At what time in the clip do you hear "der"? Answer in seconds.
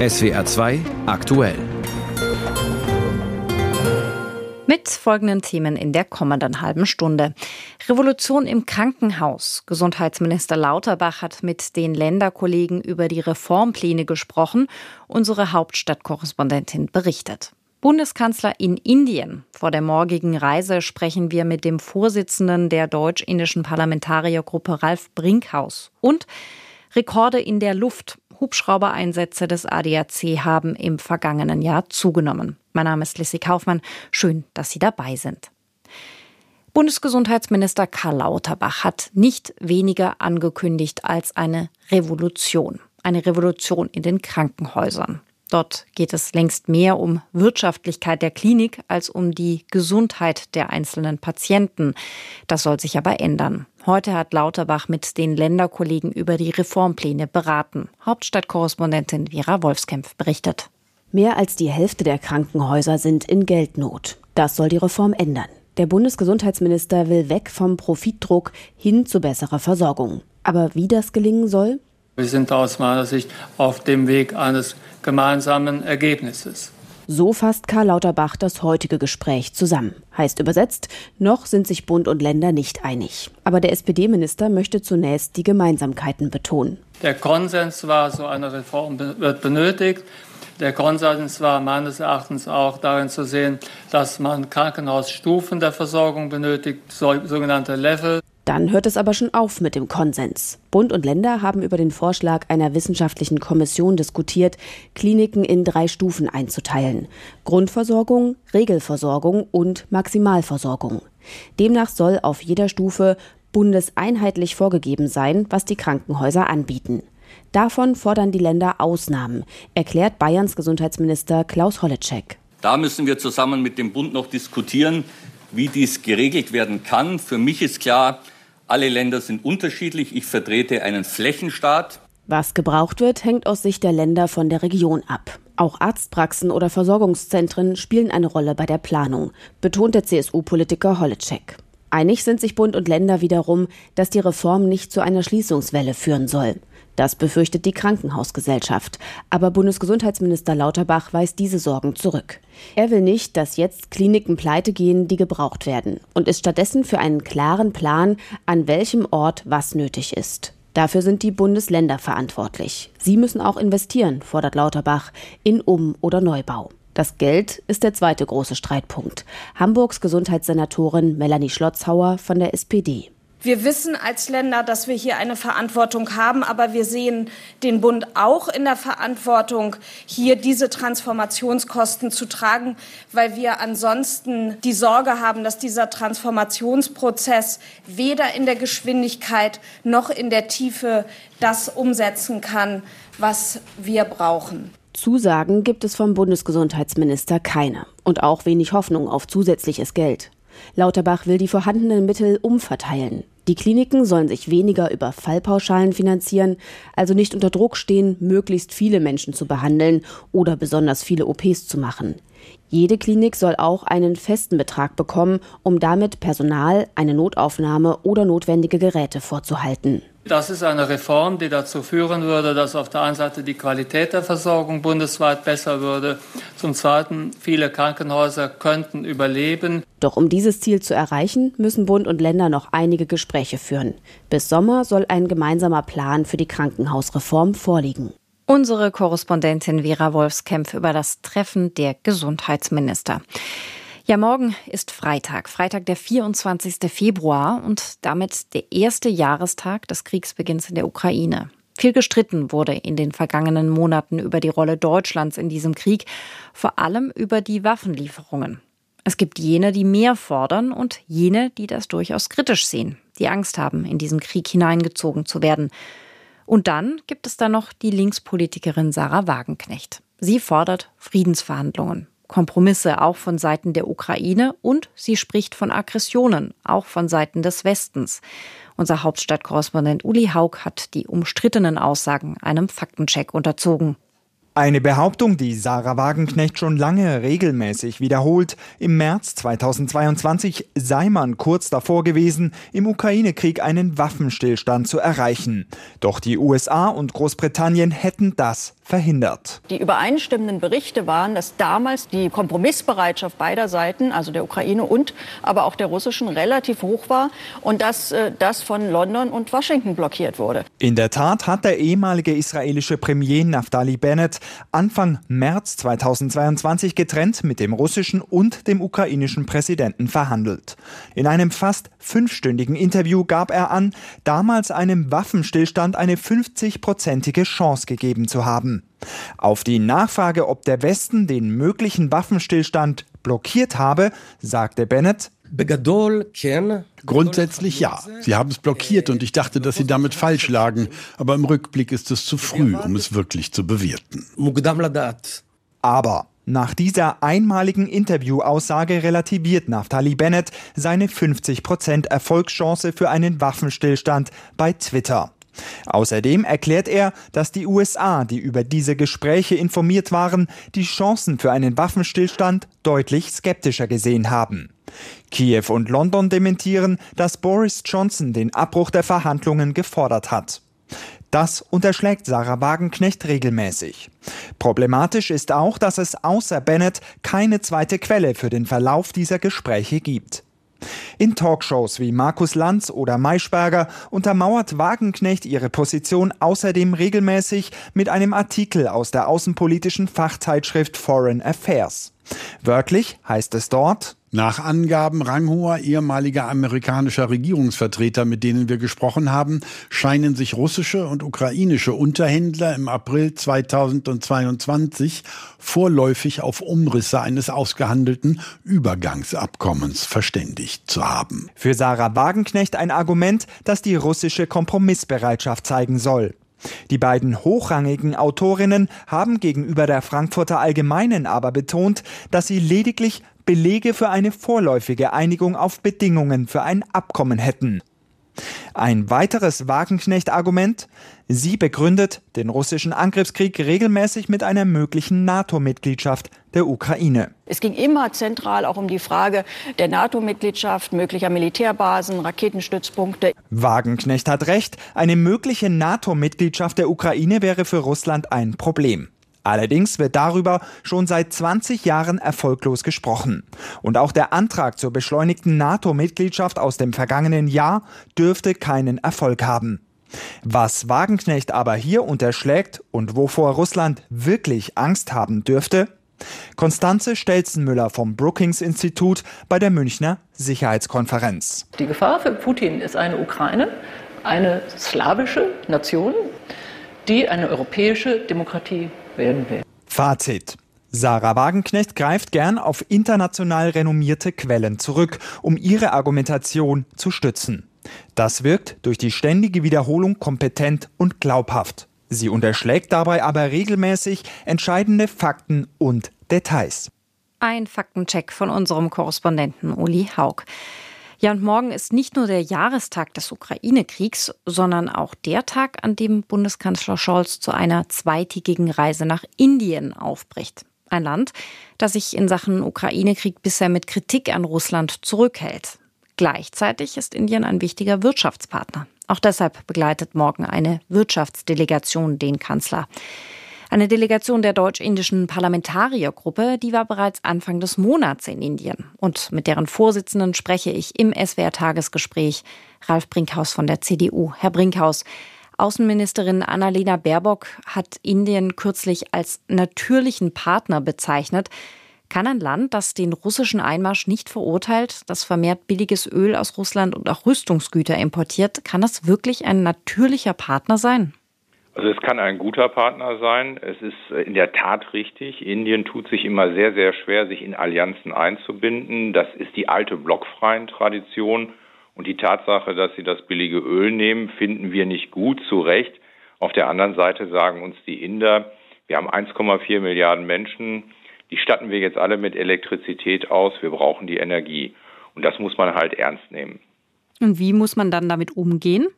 5.92-6.04, 19.70-19.80, 22.68-22.88, 27.58-27.74, 48.20-48.30, 50.54-50.68, 62.02-62.18, 65.76-65.84, 83.60-83.72, 87.02-87.14, 90.60-90.72, 95.60-95.72, 133.82-133.92, 134.48-134.62, 138.66-138.78, 139.94-140.04, 167.82-167.94, 172.38-172.54, 178.64-178.74, 188.46-188.56, 190.30-190.48, 222.88-223.02, 224.14-224.22, 241.74-241.96, 245.86-245.96, 248.52-248.70, 250.74-250.86, 273.72-273.88, 304.30-304.44, 305.74-305.86, 310.96-311.08, 311.64-311.78, 330.64-330.82, 368.90-369.02, 389.10-389.28, 419.86-420.02, 436.54-436.66, 439.78-439.88, 446.78-446.90, 454.10-454.32, 469.58-469.70, 502.26-502.42, 505.14-505.46, 524.40-524.52, 533.66-533.80, 554.34-554.52, 566.52-566.68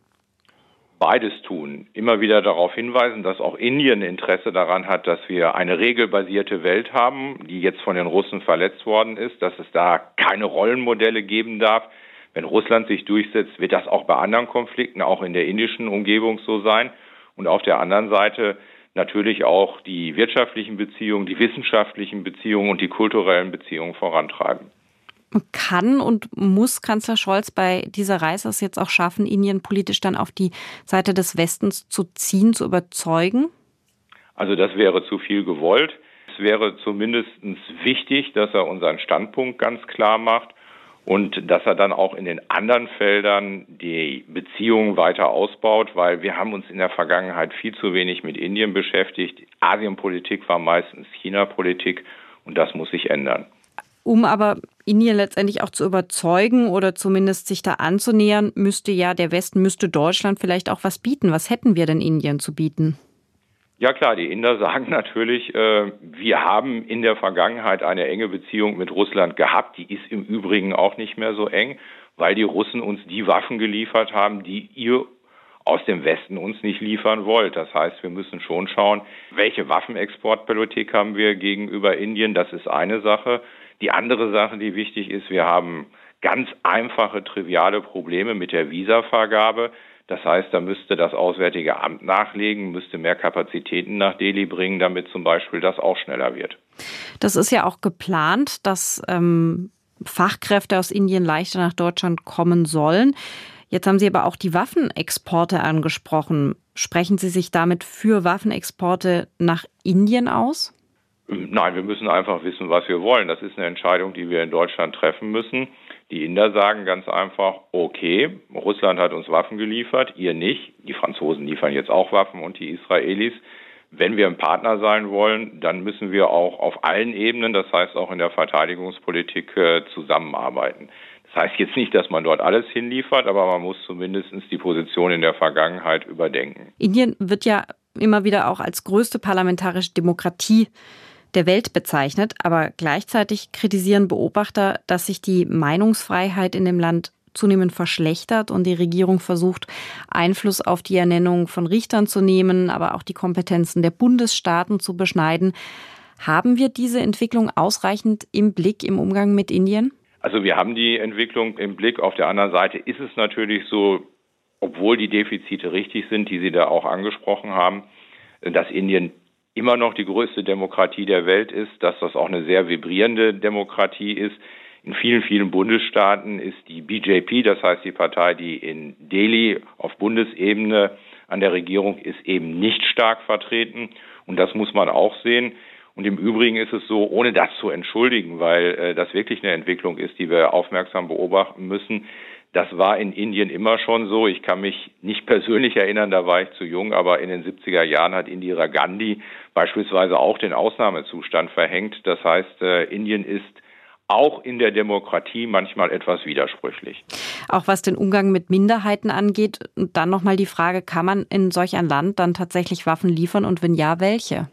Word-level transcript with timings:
Beides 0.99 1.33
tun. 1.43 1.87
Immer 1.93 2.21
wieder 2.21 2.43
darauf 2.43 2.75
hinweisen, 2.75 3.23
dass 3.23 3.41
auch 3.41 3.57
Indien 3.57 4.03
Interesse 4.03 4.53
daran 4.53 4.87
hat, 4.87 5.07
dass 5.07 5.21
wir 5.29 5.55
eine 5.55 5.79
regelbasierte 5.79 6.62
Welt 6.62 6.93
haben, 6.93 7.47
die 7.49 7.61
jetzt 7.61 7.81
von 7.83 7.97
den 7.97 8.07
Russen 8.07 8.41
verletzt 8.41 8.87
worden 8.87 9.17
ist, 9.17 9.41
dass 9.43 9.53
es 9.59 9.67
da 9.73 9.99
keine 10.17 10.45
Rollenmodelle 10.45 11.23
geben 11.23 11.59
darf. 11.59 11.85
Wenn 12.35 12.45
Russland 12.45 12.88
sich 12.88 13.05
durchsetzt, 13.05 13.59
wird 13.59 13.73
das 13.73 13.87
auch 13.87 14.05
bei 14.05 14.17
anderen 14.17 14.47
Konflikten, 14.47 15.03
auch 15.03 15.23
in 15.23 15.33
der 15.33 15.47
indischen 15.47 15.88
Umgebung 15.88 16.38
so 16.41 16.61
sein. 16.61 16.91
Und 17.37 17.47
auf 17.47 17.62
der 17.62 17.81
anderen 17.81 18.09
Seite 18.09 18.57
natürlich 18.95 19.45
auch 19.45 19.81
die 19.83 20.17
wirtschaftlichen 20.17 20.76
Beziehungen, 20.76 21.26
die 21.26 21.38
wissenschaftlichen 21.38 22.25
Beziehungen 22.25 22.71
und 22.71 22.81
die 22.81 22.88
kulturellen 22.88 23.50
Beziehungen 23.50 23.95
vorantreiben. 23.95 24.71
Kann 25.52 26.00
und 26.00 26.28
muss 26.37 26.83
Kanzler 26.83 27.16
Scholz 27.16 27.50
bei 27.50 27.85
dieser 27.88 28.23
Reise 28.23 28.49
es 28.49 28.61
jetzt 28.61 28.78
auch 28.78 28.90
schaffen, 28.90 29.26
Indien 29.26 29.61
politisch 29.61 30.00
dann 30.00 30.16
auf 30.16 30.30
die 30.30 30.50
Seite 30.85 31.14
des 31.14 31.37
Westens 31.37 31.88
zu 31.88 32.04
ziehen, 32.14 32.54
zu 32.54 32.64
überzeugen? 32.64 33.49
Also 34.35 34.54
das 34.54 34.76
wäre 34.76 35.04
zu 35.09 35.18
viel 35.18 35.45
gewollt. 35.45 35.92
Es 36.33 36.42
wäre 36.42 36.76
zumindest 36.85 37.30
wichtig, 37.83 38.33
dass 38.35 38.52
er 38.52 38.66
unseren 38.66 38.99
Standpunkt 38.99 39.59
ganz 39.59 39.85
klar 39.87 40.18
macht 40.18 40.50
und 41.06 41.50
dass 41.50 41.64
er 41.64 41.75
dann 41.75 41.92
auch 41.92 42.14
in 42.14 42.25
den 42.25 42.40
anderen 42.50 42.88
Feldern 42.99 43.64
die 43.68 44.25
Beziehungen 44.28 44.97
weiter 44.97 45.28
ausbaut, 45.28 45.90
weil 45.95 46.23
wir 46.23 46.37
haben 46.37 46.52
uns 46.52 46.68
in 46.68 46.78
der 46.78 46.90
Vergangenheit 46.90 47.54
viel 47.54 47.75
zu 47.76 47.95
wenig 47.95 48.23
mit 48.25 48.37
Indien 48.37 48.75
beschäftigt. 48.75 49.40
Asienpolitik 49.61 50.49
war 50.49 50.59
meistens 50.59 51.06
China-Politik 51.23 52.04
und 52.45 52.59
das 52.59 52.75
muss 52.75 52.90
sich 52.90 53.09
ändern. 53.09 53.47
Um 54.07 54.25
aber 54.25 54.59
Indien 54.85 55.17
letztendlich 55.17 55.65
auch 55.65 55.71
zu 55.71 55.85
überzeugen 55.85 56.69
oder 56.69 56.95
zumindest 56.95 57.49
sich 57.49 57.63
da 57.63 57.73
anzunähern, 57.73 58.53
müsste 58.55 58.93
ja 58.93 59.15
der 59.15 59.33
Westen, 59.33 59.61
müsste 59.63 59.89
Deutschland 59.89 60.39
vielleicht 60.39 60.71
auch 60.71 60.85
was 60.85 61.01
bieten. 61.01 61.33
Was 61.33 61.51
hätten 61.51 61.75
wir 61.75 61.87
denn 61.87 62.01
Indien 62.01 62.39
zu 62.39 62.55
bieten? 62.55 62.97
Ja 63.79 63.93
klar, 63.93 64.15
die 64.15 64.31
Inder 64.31 64.59
sagen 64.61 64.87
natürlich, 64.91 65.53
äh, 65.57 65.91
wir 66.01 66.41
haben 66.45 66.87
in 66.87 67.03
der 67.03 67.17
Vergangenheit 67.17 67.83
eine 67.83 68.07
enge 68.07 68.29
Beziehung 68.29 68.77
mit 68.77 68.93
Russland 68.93 69.35
gehabt. 69.37 69.77
Die 69.77 69.93
ist 69.93 70.05
im 70.11 70.23
Übrigen 70.23 70.73
auch 70.73 70.97
nicht 70.97 71.19
mehr 71.19 71.35
so 71.35 71.49
eng, 71.49 71.77
weil 72.17 72.37
die 72.37 72.45
Russen 72.45 72.83
uns 72.83 73.01
die 73.09 73.27
Waffen 73.27 73.59
geliefert 73.59 74.13
haben, 74.13 74.45
die 74.45 74.71
ihr 74.77 75.05
aus 75.65 75.85
dem 75.87 76.05
Westen 76.05 76.39
uns 76.39 76.63
nicht 76.63 76.81
liefern 76.81 77.25
wollt. 77.25 77.57
Das 77.57 77.75
heißt, 77.75 78.01
wir 78.05 78.11
müssen 78.11 78.39
schon 78.39 78.69
schauen, 78.69 79.03
welche 79.33 79.69
Waffenexportpolitik 79.69 80.95
haben 80.95 81.17
wir 81.17 81.35
gegenüber 81.35 81.97
Indien. 81.97 82.35
Das 82.35 82.53
ist 82.53 82.69
eine 82.69 83.01
Sache. 83.01 83.43
Die 83.80 83.90
andere 83.90 84.33
Sache, 84.33 84.59
die 84.59 84.75
wichtig 84.75 85.11
ist, 85.11 85.28
wir 85.30 85.45
haben 85.45 85.87
ganz 86.23 86.49
einfache, 86.62 87.23
triviale 87.23 87.80
Probleme 87.80 88.35
mit 88.35 88.52
der 88.52 88.71
Visavergabe. 88.71 89.71
Das 90.06 90.25
heißt, 90.25 90.49
da 90.52 90.61
müsste 90.61 90.97
das 90.97 91.12
Auswärtige 91.12 91.80
Amt 91.80 92.02
nachlegen, 92.02 92.71
müsste 92.71 92.97
mehr 92.97 93.16
Kapazitäten 93.16 93.99
nach 93.99 94.16
Delhi 94.16 94.47
bringen, 94.47 94.78
damit 94.78 95.09
zum 95.09 95.25
Beispiel 95.25 95.61
das 95.61 95.78
auch 95.78 95.97
schneller 95.99 96.35
wird. 96.37 96.59
Das 97.18 97.37
ist 97.37 97.50
ja 97.50 97.64
auch 97.64 97.80
geplant, 97.80 98.66
dass 98.66 99.02
ähm, 99.09 99.71
Fachkräfte 100.04 100.78
aus 100.78 100.90
Indien 100.90 101.25
leichter 101.25 101.59
nach 101.59 101.73
Deutschland 101.73 102.25
kommen 102.25 102.66
sollen. 102.66 103.14
Jetzt 103.68 103.88
haben 103.88 103.99
Sie 103.99 104.06
aber 104.06 104.26
auch 104.26 104.37
die 104.37 104.54
Waffenexporte 104.54 105.61
angesprochen. 105.61 106.54
Sprechen 106.75 107.18
Sie 107.18 107.28
sich 107.28 107.50
damit 107.50 107.83
für 107.83 108.23
Waffenexporte 108.23 109.28
nach 109.38 109.64
Indien 109.83 110.28
aus? 110.28 110.73
Nein, 111.28 111.75
wir 111.75 111.83
müssen 111.83 112.09
einfach 112.09 112.45
wissen, 112.45 112.71
was 112.71 112.87
wir 112.88 113.02
wollen. 113.02 113.26
Das 113.26 113.42
ist 113.42 113.59
eine 113.59 113.66
Entscheidung, 113.66 114.12
die 114.12 114.30
wir 114.30 114.42
in 114.42 114.50
Deutschland 114.50 114.95
treffen 114.95 115.30
müssen. 115.33 115.66
Die 116.12 116.25
Inder 116.25 116.52
sagen 116.52 116.85
ganz 116.85 117.09
einfach, 117.09 117.62
okay, 117.73 118.38
Russland 118.54 119.00
hat 119.00 119.12
uns 119.12 119.28
Waffen 119.28 119.59
geliefert, 119.59 120.14
ihr 120.16 120.35
nicht. 120.35 120.75
Die 120.78 120.95
Franzosen 120.95 121.47
liefern 121.47 121.73
jetzt 121.73 121.90
auch 121.90 122.12
Waffen 122.12 122.42
und 122.42 122.61
die 122.61 122.71
Israelis. 122.71 123.33
Wenn 123.90 124.16
wir 124.16 124.26
ein 124.26 124.37
Partner 124.37 124.78
sein 124.78 125.11
wollen, 125.11 125.61
dann 125.61 125.83
müssen 125.83 126.12
wir 126.12 126.28
auch 126.28 126.61
auf 126.61 126.85
allen 126.85 127.12
Ebenen, 127.12 127.52
das 127.52 127.66
heißt 127.73 127.97
auch 127.97 128.12
in 128.12 128.18
der 128.18 128.30
Verteidigungspolitik, 128.30 129.56
äh, 129.56 129.83
zusammenarbeiten. 129.95 130.90
Das 131.25 131.42
heißt 131.42 131.59
jetzt 131.59 131.76
nicht, 131.76 131.95
dass 131.95 132.09
man 132.09 132.23
dort 132.23 132.40
alles 132.40 132.66
hinliefert, 132.73 133.26
aber 133.26 133.47
man 133.47 133.62
muss 133.62 133.76
zumindest 133.85 134.28
die 134.50 134.59
Position 134.59 135.11
in 135.11 135.23
der 135.23 135.35
Vergangenheit 135.35 136.06
überdenken. 136.06 136.73
Indien 136.78 137.16
wird 137.18 137.45
ja 137.45 137.64
immer 137.99 138.25
wieder 138.25 138.50
auch 138.50 138.61
als 138.61 138.85
größte 138.85 139.18
parlamentarische 139.18 139.92
Demokratie 139.95 140.68
der 141.37 141.47
Welt 141.47 141.73
bezeichnet, 141.73 142.35
aber 142.43 142.71
gleichzeitig 142.76 143.52
kritisieren 143.52 144.09
Beobachter, 144.09 144.81
dass 144.87 145.07
sich 145.07 145.21
die 145.21 145.45
Meinungsfreiheit 145.45 146.55
in 146.55 146.64
dem 146.64 146.81
Land 146.81 147.12
zunehmend 147.35 147.73
verschlechtert 147.73 148.50
und 148.50 148.64
die 148.64 148.75
Regierung 148.75 149.21
versucht, 149.21 149.66
Einfluss 150.09 150.61
auf 150.61 150.83
die 150.83 150.97
Ernennung 150.97 151.47
von 151.47 151.66
Richtern 151.66 152.07
zu 152.07 152.21
nehmen, 152.21 152.71
aber 152.71 152.95
auch 152.95 153.02
die 153.02 153.14
Kompetenzen 153.14 153.83
der 153.83 153.90
Bundesstaaten 153.90 154.81
zu 154.81 154.97
beschneiden. 154.97 155.52
Haben 156.19 156.57
wir 156.57 156.71
diese 156.71 157.00
Entwicklung 157.00 157.50
ausreichend 157.55 158.26
im 158.33 158.55
Blick 158.55 158.83
im 158.83 158.99
Umgang 158.99 159.35
mit 159.35 159.50
Indien? 159.50 159.93
Also 160.21 160.43
wir 160.43 160.57
haben 160.57 160.75
die 160.75 160.97
Entwicklung 160.97 161.59
im 161.59 161.76
Blick. 161.76 162.00
Auf 162.00 162.14
der 162.14 162.26
anderen 162.26 162.50
Seite 162.52 162.78
ist 162.78 162.99
es 162.99 163.11
natürlich 163.16 163.69
so, 163.69 164.00
obwohl 164.61 164.97
die 164.97 165.09
Defizite 165.09 165.73
richtig 165.73 166.07
sind, 166.09 166.31
die 166.31 166.40
Sie 166.40 166.50
da 166.50 166.66
auch 166.66 166.87
angesprochen 166.87 167.50
haben, 167.50 167.85
dass 168.40 168.71
Indien 168.71 169.12
immer 169.57 169.77
noch 169.77 169.95
die 169.95 170.05
größte 170.05 170.45
Demokratie 170.45 171.07
der 171.07 171.27
Welt 171.27 171.51
ist, 171.51 171.73
dass 171.81 171.99
das 172.01 172.15
auch 172.15 172.29
eine 172.29 172.45
sehr 172.45 172.69
vibrierende 172.69 173.33
Demokratie 173.35 174.13
ist. 174.13 174.37
In 174.85 174.95
vielen, 174.95 175.23
vielen 175.23 175.51
Bundesstaaten 175.51 176.39
ist 176.39 176.57
die 176.69 176.83
BJP, 176.83 177.43
das 177.43 177.61
heißt 177.63 177.85
die 177.85 177.93
Partei, 177.93 178.35
die 178.35 178.57
in 178.57 178.95
Delhi 179.01 179.59
auf 179.79 179.97
Bundesebene 179.97 180.93
an 181.27 181.41
der 181.41 181.53
Regierung 181.53 181.99
ist, 181.99 182.21
eben 182.25 182.61
nicht 182.61 182.85
stark 182.85 183.23
vertreten. 183.23 183.89
Und 184.27 184.37
das 184.37 184.55
muss 184.55 184.73
man 184.75 184.89
auch 184.89 185.17
sehen. 185.23 185.53
Und 185.97 186.05
im 186.05 186.19
Übrigen 186.19 186.57
ist 186.57 186.75
es 186.75 186.87
so, 186.87 187.09
ohne 187.09 187.33
das 187.33 187.49
zu 187.59 187.71
entschuldigen, 187.71 188.39
weil 188.39 188.75
äh, 188.75 188.95
das 188.95 189.13
wirklich 189.15 189.43
eine 189.43 189.53
Entwicklung 189.53 189.97
ist, 189.97 190.19
die 190.19 190.29
wir 190.29 190.53
aufmerksam 190.53 191.09
beobachten 191.09 191.67
müssen, 191.67 192.07
das 192.57 192.69
war 192.79 192.97
in 192.97 193.13
Indien 193.13 193.51
immer 193.51 193.79
schon 193.79 194.09
so. 194.09 194.27
Ich 194.27 194.41
kann 194.41 194.63
mich 194.63 194.91
nicht 195.03 195.27
persönlich 195.27 195.77
erinnern, 195.77 196.11
da 196.11 196.25
war 196.25 196.41
ich 196.41 196.51
zu 196.53 196.65
jung, 196.65 196.95
aber 196.95 197.21
in 197.21 197.29
den 197.29 197.45
70er 197.45 197.83
Jahren 197.83 198.15
hat 198.15 198.29
Indira 198.29 198.67
Gandhi 198.67 199.21
beispielsweise 199.53 200.19
auch 200.19 200.39
den 200.39 200.55
Ausnahmezustand 200.55 201.51
verhängt. 201.51 201.97
Das 202.05 202.19
heißt, 202.25 202.63
äh, 202.63 202.85
Indien 202.85 203.27
ist 203.27 203.45
auch 204.09 204.43
in 204.43 204.59
der 204.59 204.71
Demokratie 204.71 205.47
manchmal 205.47 205.91
etwas 205.91 206.25
widersprüchlich. 206.25 207.05
Auch 207.51 207.69
was 207.69 207.83
den 207.83 207.95
Umgang 207.95 208.33
mit 208.33 208.49
Minderheiten 208.49 209.11
angeht, 209.11 209.59
dann 209.75 210.09
nochmal 210.09 210.37
die 210.37 210.47
Frage, 210.47 210.81
kann 210.81 211.05
man 211.05 211.27
in 211.29 211.51
solch 211.51 211.77
ein 211.77 211.91
Land 211.91 212.19
dann 212.19 212.33
tatsächlich 212.33 212.87
Waffen 212.87 213.11
liefern 213.11 213.45
und 213.45 213.63
wenn 213.63 213.75
ja, 213.75 214.01
welche? 214.01 214.49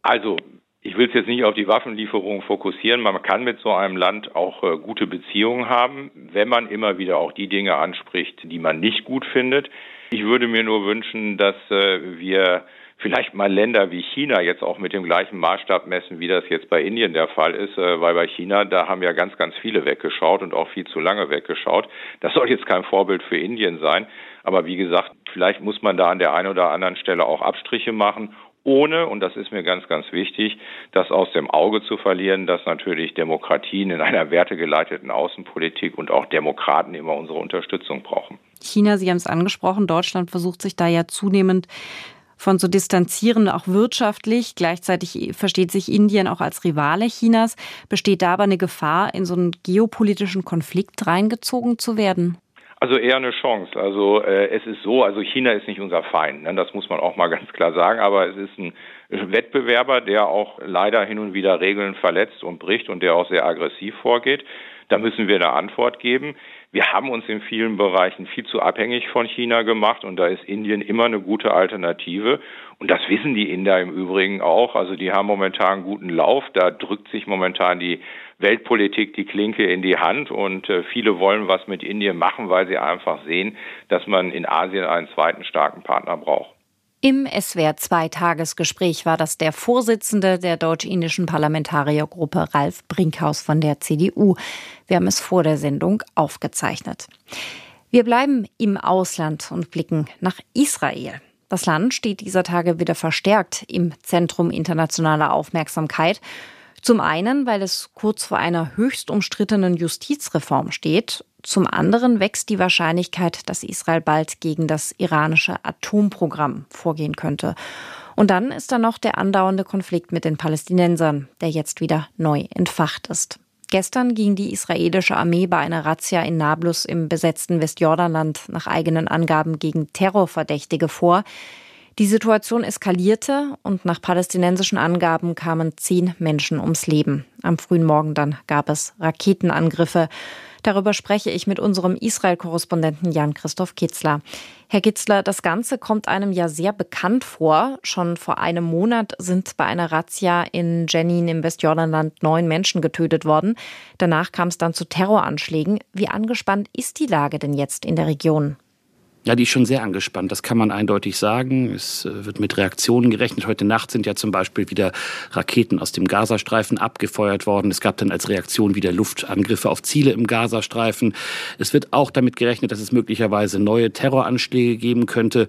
Also 0.00 0.38
ich 0.82 0.96
will 0.96 1.06
es 1.06 1.14
jetzt 1.14 1.28
nicht 1.28 1.44
auf 1.44 1.54
die 1.54 1.68
Waffenlieferung 1.68 2.42
fokussieren. 2.42 3.00
Man 3.00 3.22
kann 3.22 3.44
mit 3.44 3.60
so 3.60 3.72
einem 3.72 3.96
Land 3.96 4.34
auch 4.34 4.64
äh, 4.64 4.76
gute 4.78 5.06
Beziehungen 5.06 5.68
haben, 5.68 6.10
wenn 6.14 6.48
man 6.48 6.68
immer 6.68 6.98
wieder 6.98 7.18
auch 7.18 7.32
die 7.32 7.48
Dinge 7.48 7.76
anspricht, 7.76 8.40
die 8.42 8.58
man 8.58 8.80
nicht 8.80 9.04
gut 9.04 9.24
findet. 9.26 9.70
Ich 10.10 10.24
würde 10.24 10.48
mir 10.48 10.64
nur 10.64 10.84
wünschen, 10.84 11.38
dass 11.38 11.54
äh, 11.70 12.18
wir 12.18 12.64
vielleicht 12.98 13.32
mal 13.32 13.52
Länder 13.52 13.90
wie 13.92 14.02
China 14.14 14.40
jetzt 14.40 14.62
auch 14.62 14.78
mit 14.78 14.92
dem 14.92 15.04
gleichen 15.04 15.38
Maßstab 15.38 15.86
messen, 15.86 16.18
wie 16.20 16.28
das 16.28 16.44
jetzt 16.48 16.68
bei 16.68 16.82
Indien 16.82 17.12
der 17.12 17.28
Fall 17.28 17.54
ist, 17.54 17.78
äh, 17.78 18.00
weil 18.00 18.14
bei 18.14 18.26
China, 18.26 18.64
da 18.64 18.88
haben 18.88 19.02
ja 19.04 19.12
ganz, 19.12 19.36
ganz 19.36 19.54
viele 19.62 19.84
weggeschaut 19.84 20.42
und 20.42 20.52
auch 20.52 20.68
viel 20.70 20.84
zu 20.86 20.98
lange 20.98 21.30
weggeschaut. 21.30 21.88
Das 22.20 22.34
soll 22.34 22.50
jetzt 22.50 22.66
kein 22.66 22.82
Vorbild 22.82 23.22
für 23.22 23.38
Indien 23.38 23.78
sein. 23.78 24.08
Aber 24.42 24.66
wie 24.66 24.76
gesagt, 24.76 25.12
vielleicht 25.32 25.60
muss 25.60 25.80
man 25.82 25.96
da 25.96 26.10
an 26.10 26.18
der 26.18 26.34
einen 26.34 26.48
oder 26.48 26.70
anderen 26.70 26.96
Stelle 26.96 27.24
auch 27.24 27.40
Abstriche 27.40 27.92
machen 27.92 28.34
ohne, 28.64 29.06
und 29.06 29.20
das 29.20 29.36
ist 29.36 29.50
mir 29.52 29.62
ganz, 29.62 29.86
ganz 29.88 30.06
wichtig, 30.12 30.58
das 30.92 31.10
aus 31.10 31.30
dem 31.32 31.50
Auge 31.50 31.82
zu 31.82 31.96
verlieren, 31.96 32.46
dass 32.46 32.60
natürlich 32.64 33.14
Demokratien 33.14 33.90
in 33.90 34.00
einer 34.00 34.30
wertegeleiteten 34.30 35.10
Außenpolitik 35.10 35.98
und 35.98 36.10
auch 36.10 36.26
Demokraten 36.26 36.94
immer 36.94 37.14
unsere 37.14 37.38
Unterstützung 37.38 38.02
brauchen. 38.02 38.38
China, 38.62 38.98
Sie 38.98 39.10
haben 39.10 39.16
es 39.16 39.26
angesprochen, 39.26 39.86
Deutschland 39.86 40.30
versucht 40.30 40.62
sich 40.62 40.76
da 40.76 40.86
ja 40.86 41.06
zunehmend 41.06 41.66
von 42.36 42.58
zu 42.58 42.68
distanzieren, 42.68 43.48
auch 43.48 43.68
wirtschaftlich. 43.68 44.54
Gleichzeitig 44.56 45.30
versteht 45.32 45.70
sich 45.70 45.90
Indien 45.90 46.26
auch 46.26 46.40
als 46.40 46.64
Rivale 46.64 47.06
Chinas. 47.06 47.54
Besteht 47.88 48.22
da 48.22 48.34
aber 48.34 48.42
eine 48.42 48.58
Gefahr, 48.58 49.14
in 49.14 49.24
so 49.24 49.34
einen 49.34 49.52
geopolitischen 49.62 50.44
Konflikt 50.44 51.06
reingezogen 51.06 51.78
zu 51.78 51.96
werden? 51.96 52.36
Also 52.82 52.96
eher 52.96 53.14
eine 53.14 53.30
Chance. 53.30 53.78
Also 53.78 54.24
äh, 54.24 54.48
es 54.48 54.66
ist 54.66 54.82
so, 54.82 55.04
also 55.04 55.20
China 55.20 55.52
ist 55.52 55.68
nicht 55.68 55.78
unser 55.78 56.02
Feind, 56.02 56.42
ne? 56.42 56.52
das 56.56 56.74
muss 56.74 56.88
man 56.88 56.98
auch 56.98 57.14
mal 57.14 57.28
ganz 57.36 57.48
klar 57.52 57.72
sagen, 57.74 58.00
aber 58.00 58.26
es 58.26 58.36
ist 58.36 58.58
ein 58.58 58.72
Wettbewerber, 59.08 60.00
der 60.00 60.26
auch 60.26 60.58
leider 60.66 61.04
hin 61.04 61.20
und 61.20 61.32
wieder 61.32 61.60
Regeln 61.60 61.94
verletzt 61.94 62.42
und 62.42 62.58
bricht 62.58 62.88
und 62.88 63.00
der 63.00 63.14
auch 63.14 63.28
sehr 63.28 63.46
aggressiv 63.46 63.94
vorgeht. 64.02 64.44
Da 64.88 64.98
müssen 64.98 65.28
wir 65.28 65.36
eine 65.36 65.52
Antwort 65.52 66.00
geben. 66.00 66.34
Wir 66.72 66.90
haben 66.90 67.10
uns 67.10 67.28
in 67.28 67.42
vielen 67.42 67.76
Bereichen 67.76 68.26
viel 68.26 68.46
zu 68.46 68.62
abhängig 68.62 69.06
von 69.10 69.26
China 69.26 69.60
gemacht 69.60 70.04
und 70.04 70.16
da 70.16 70.26
ist 70.26 70.42
Indien 70.44 70.80
immer 70.80 71.04
eine 71.04 71.20
gute 71.20 71.52
Alternative. 71.52 72.40
Und 72.78 72.90
das 72.90 73.00
wissen 73.08 73.34
die 73.34 73.50
Inder 73.50 73.78
im 73.78 73.92
Übrigen 73.92 74.40
auch. 74.40 74.74
Also 74.74 74.96
die 74.96 75.12
haben 75.12 75.26
momentan 75.26 75.72
einen 75.74 75.84
guten 75.84 76.08
Lauf. 76.08 76.44
Da 76.54 76.70
drückt 76.70 77.08
sich 77.08 77.26
momentan 77.26 77.78
die 77.78 78.00
Weltpolitik 78.38 79.12
die 79.12 79.26
Klinke 79.26 79.70
in 79.70 79.82
die 79.82 79.98
Hand 79.98 80.30
und 80.30 80.68
äh, 80.70 80.82
viele 80.84 81.18
wollen 81.18 81.46
was 81.46 81.66
mit 81.68 81.82
Indien 81.82 82.16
machen, 82.16 82.48
weil 82.48 82.66
sie 82.66 82.78
einfach 82.78 83.22
sehen, 83.26 83.58
dass 83.88 84.06
man 84.06 84.32
in 84.32 84.46
Asien 84.46 84.86
einen 84.86 85.08
zweiten 85.08 85.44
starken 85.44 85.82
Partner 85.82 86.16
braucht. 86.16 86.54
Im 87.04 87.26
SWR-2-Tagesgespräch 87.26 89.06
war 89.06 89.16
das 89.16 89.36
der 89.36 89.52
Vorsitzende 89.52 90.38
der 90.38 90.56
deutsch-indischen 90.56 91.26
Parlamentariergruppe 91.26 92.54
Ralf 92.54 92.86
Brinkhaus 92.86 93.42
von 93.42 93.60
der 93.60 93.80
CDU. 93.80 94.36
Wir 94.86 94.98
haben 94.98 95.08
es 95.08 95.18
vor 95.18 95.42
der 95.42 95.58
Sendung 95.58 96.04
aufgezeichnet. 96.14 97.08
Wir 97.90 98.04
bleiben 98.04 98.46
im 98.56 98.76
Ausland 98.76 99.50
und 99.50 99.72
blicken 99.72 100.06
nach 100.20 100.38
Israel. 100.54 101.20
Das 101.48 101.66
Land 101.66 101.92
steht 101.92 102.20
dieser 102.20 102.44
Tage 102.44 102.78
wieder 102.78 102.94
verstärkt 102.94 103.64
im 103.66 103.92
Zentrum 104.04 104.52
internationaler 104.52 105.32
Aufmerksamkeit. 105.32 106.20
Zum 106.80 107.00
einen, 107.00 107.46
weil 107.46 107.62
es 107.62 107.90
kurz 107.94 108.24
vor 108.24 108.38
einer 108.38 108.76
höchst 108.76 109.10
umstrittenen 109.10 109.76
Justizreform 109.76 110.72
steht 110.72 111.24
zum 111.42 111.66
anderen 111.66 112.20
wächst 112.20 112.50
die 112.50 112.58
Wahrscheinlichkeit, 112.58 113.48
dass 113.48 113.64
Israel 113.64 114.00
bald 114.00 114.40
gegen 114.40 114.68
das 114.68 114.94
iranische 114.98 115.56
Atomprogramm 115.64 116.66
vorgehen 116.70 117.16
könnte. 117.16 117.56
Und 118.14 118.30
dann 118.30 118.52
ist 118.52 118.70
da 118.70 118.78
noch 118.78 118.98
der 118.98 119.18
andauernde 119.18 119.64
Konflikt 119.64 120.12
mit 120.12 120.24
den 120.24 120.36
Palästinensern, 120.36 121.28
der 121.40 121.50
jetzt 121.50 121.80
wieder 121.80 122.08
neu 122.16 122.46
entfacht 122.54 123.08
ist. 123.08 123.40
Gestern 123.70 124.14
ging 124.14 124.36
die 124.36 124.52
israelische 124.52 125.16
Armee 125.16 125.46
bei 125.46 125.56
einer 125.56 125.84
Razzia 125.84 126.22
in 126.22 126.36
Nablus 126.36 126.84
im 126.84 127.08
besetzten 127.08 127.60
Westjordanland 127.60 128.42
nach 128.48 128.66
eigenen 128.66 129.08
Angaben 129.08 129.58
gegen 129.58 129.92
Terrorverdächtige 129.92 130.88
vor. 130.88 131.24
Die 131.98 132.06
Situation 132.06 132.64
eskalierte 132.64 133.58
und 133.62 133.84
nach 133.84 134.00
palästinensischen 134.00 134.78
Angaben 134.78 135.34
kamen 135.34 135.76
zehn 135.76 136.14
Menschen 136.18 136.58
ums 136.58 136.86
Leben. 136.86 137.26
Am 137.42 137.58
frühen 137.58 137.84
Morgen 137.84 138.14
dann 138.14 138.36
gab 138.46 138.70
es 138.70 138.94
Raketenangriffe. 138.98 140.08
Darüber 140.62 140.94
spreche 140.94 141.30
ich 141.30 141.46
mit 141.46 141.58
unserem 141.58 141.96
Israel-Korrespondenten 141.96 143.12
Jan-Christoph 143.12 143.74
Kitzler. 143.74 144.20
Herr 144.68 144.80
Kitzler, 144.80 145.22
das 145.22 145.42
Ganze 145.42 145.76
kommt 145.76 146.08
einem 146.08 146.32
ja 146.32 146.48
sehr 146.48 146.72
bekannt 146.72 147.24
vor. 147.24 147.78
Schon 147.82 148.16
vor 148.16 148.38
einem 148.38 148.64
Monat 148.64 149.12
sind 149.18 149.56
bei 149.56 149.64
einer 149.64 149.90
Razzia 149.92 150.44
in 150.44 150.86
Jenin 150.88 151.28
im 151.28 151.42
Westjordanland 151.42 152.22
neun 152.22 152.46
Menschen 152.46 152.80
getötet 152.80 153.24
worden. 153.24 153.56
Danach 153.98 154.32
kam 154.32 154.48
es 154.48 154.56
dann 154.56 154.72
zu 154.72 154.84
Terroranschlägen. 154.84 155.80
Wie 155.92 156.08
angespannt 156.08 156.68
ist 156.74 157.00
die 157.00 157.06
Lage 157.06 157.38
denn 157.38 157.54
jetzt 157.54 157.84
in 157.84 157.96
der 157.96 158.06
Region? 158.06 158.56
Ja, 159.24 159.36
die 159.36 159.44
ist 159.44 159.50
schon 159.50 159.66
sehr 159.66 159.84
angespannt, 159.84 160.32
das 160.32 160.42
kann 160.42 160.58
man 160.58 160.72
eindeutig 160.72 161.16
sagen. 161.16 161.72
Es 161.72 162.04
äh, 162.04 162.24
wird 162.26 162.40
mit 162.40 162.56
Reaktionen 162.56 163.08
gerechnet. 163.08 163.46
Heute 163.46 163.64
Nacht 163.64 163.92
sind 163.92 164.04
ja 164.04 164.16
zum 164.16 164.32
Beispiel 164.32 164.68
wieder 164.68 164.90
Raketen 165.30 165.78
aus 165.78 165.92
dem 165.92 166.08
Gazastreifen 166.08 166.78
abgefeuert 166.78 167.46
worden. 167.46 167.70
Es 167.70 167.80
gab 167.80 167.96
dann 167.98 168.10
als 168.10 168.28
Reaktion 168.28 168.74
wieder 168.74 168.90
Luftangriffe 168.90 169.70
auf 169.70 169.80
Ziele 169.80 170.10
im 170.10 170.26
Gazastreifen. 170.26 171.14
Es 171.58 171.72
wird 171.72 171.92
auch 171.92 172.10
damit 172.10 172.34
gerechnet, 172.34 172.72
dass 172.72 172.80
es 172.80 172.90
möglicherweise 172.90 173.60
neue 173.60 173.92
Terroranschläge 173.92 174.76
geben 174.76 175.06
könnte. 175.06 175.46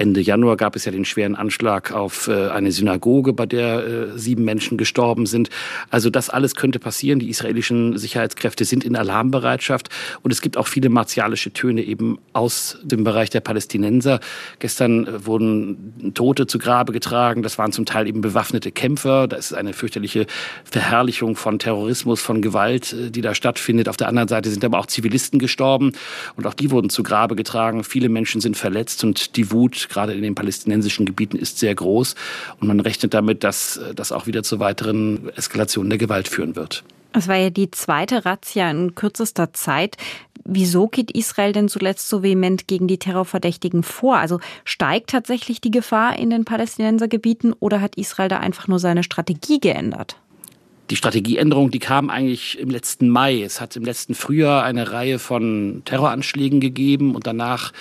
Ende 0.00 0.22
Januar 0.22 0.56
gab 0.56 0.76
es 0.76 0.86
ja 0.86 0.92
den 0.92 1.04
schweren 1.04 1.36
Anschlag 1.36 1.92
auf 1.92 2.26
äh, 2.26 2.48
eine 2.48 2.72
Synagoge, 2.72 3.34
bei 3.34 3.44
der 3.44 3.86
äh, 3.86 4.18
sieben 4.18 4.44
Menschen 4.46 4.78
gestorben 4.78 5.26
sind. 5.26 5.50
Also 5.90 6.08
das 6.08 6.30
alles 6.30 6.54
könnte 6.54 6.78
passieren. 6.78 7.18
Die 7.18 7.28
israelischen 7.28 7.98
Sicherheitskräfte 7.98 8.64
sind 8.64 8.82
in 8.82 8.96
Alarmbereitschaft 8.96 9.90
und 10.22 10.30
es 10.30 10.40
gibt 10.40 10.56
auch 10.56 10.68
viele 10.68 10.88
martialische 10.88 11.52
Töne 11.52 11.82
eben 11.82 12.18
aus 12.32 12.78
dem 12.82 13.04
Bereich 13.04 13.28
der 13.28 13.40
Palästinenser. 13.40 14.20
Gestern 14.58 15.06
äh, 15.06 15.26
wurden 15.26 16.12
Tote 16.14 16.46
zu 16.46 16.58
Grabe 16.58 16.94
getragen. 16.94 17.42
Das 17.42 17.58
waren 17.58 17.72
zum 17.72 17.84
Teil 17.84 18.08
eben 18.08 18.22
bewaffnete 18.22 18.72
Kämpfer. 18.72 19.28
Da 19.28 19.36
ist 19.36 19.52
eine 19.52 19.74
fürchterliche 19.74 20.26
Verherrlichung 20.64 21.36
von 21.36 21.58
Terrorismus, 21.58 22.22
von 22.22 22.40
Gewalt, 22.40 22.96
die 23.14 23.20
da 23.20 23.34
stattfindet. 23.34 23.86
Auf 23.86 23.98
der 23.98 24.08
anderen 24.08 24.28
Seite 24.28 24.48
sind 24.48 24.64
aber 24.64 24.78
auch 24.78 24.86
Zivilisten 24.86 25.38
gestorben 25.38 25.92
und 26.36 26.46
auch 26.46 26.54
die 26.54 26.70
wurden 26.70 26.88
zu 26.88 27.02
Grabe 27.02 27.36
getragen. 27.36 27.84
Viele 27.84 28.08
Menschen 28.08 28.40
sind 28.40 28.56
verletzt 28.56 29.04
und 29.04 29.36
die 29.36 29.52
Wut 29.52 29.89
gerade 29.90 30.14
in 30.14 30.22
den 30.22 30.34
palästinensischen 30.34 31.04
Gebieten 31.04 31.36
ist 31.36 31.58
sehr 31.58 31.74
groß. 31.74 32.14
Und 32.60 32.68
man 32.68 32.80
rechnet 32.80 33.12
damit, 33.12 33.44
dass 33.44 33.78
das 33.94 34.12
auch 34.12 34.26
wieder 34.26 34.42
zu 34.42 34.58
weiteren 34.58 35.28
Eskalationen 35.36 35.90
der 35.90 35.98
Gewalt 35.98 36.28
führen 36.28 36.56
wird. 36.56 36.84
Es 37.12 37.28
war 37.28 37.36
ja 37.36 37.50
die 37.50 37.70
zweite 37.70 38.24
Razzia 38.24 38.70
in 38.70 38.94
kürzester 38.94 39.52
Zeit. 39.52 39.96
Wieso 40.44 40.88
geht 40.88 41.10
Israel 41.10 41.52
denn 41.52 41.68
zuletzt 41.68 42.08
so 42.08 42.22
vehement 42.22 42.66
gegen 42.66 42.86
die 42.86 42.98
Terrorverdächtigen 42.98 43.82
vor? 43.82 44.16
Also 44.16 44.40
steigt 44.64 45.10
tatsächlich 45.10 45.60
die 45.60 45.70
Gefahr 45.70 46.18
in 46.18 46.30
den 46.30 46.44
Palästinensergebieten 46.44 47.52
oder 47.52 47.80
hat 47.80 47.96
Israel 47.96 48.28
da 48.28 48.38
einfach 48.38 48.68
nur 48.68 48.78
seine 48.78 49.02
Strategie 49.02 49.60
geändert? 49.60 50.16
Die 50.90 50.96
Strategieänderung, 50.96 51.70
die 51.70 51.78
kam 51.78 52.10
eigentlich 52.10 52.58
im 52.58 52.68
letzten 52.68 53.08
Mai. 53.08 53.42
Es 53.42 53.60
hat 53.60 53.76
im 53.76 53.84
letzten 53.84 54.16
Frühjahr 54.16 54.64
eine 54.64 54.90
Reihe 54.90 55.20
von 55.20 55.82
Terroranschlägen 55.84 56.58
gegeben 56.58 57.14
und 57.14 57.28
danach 57.28 57.72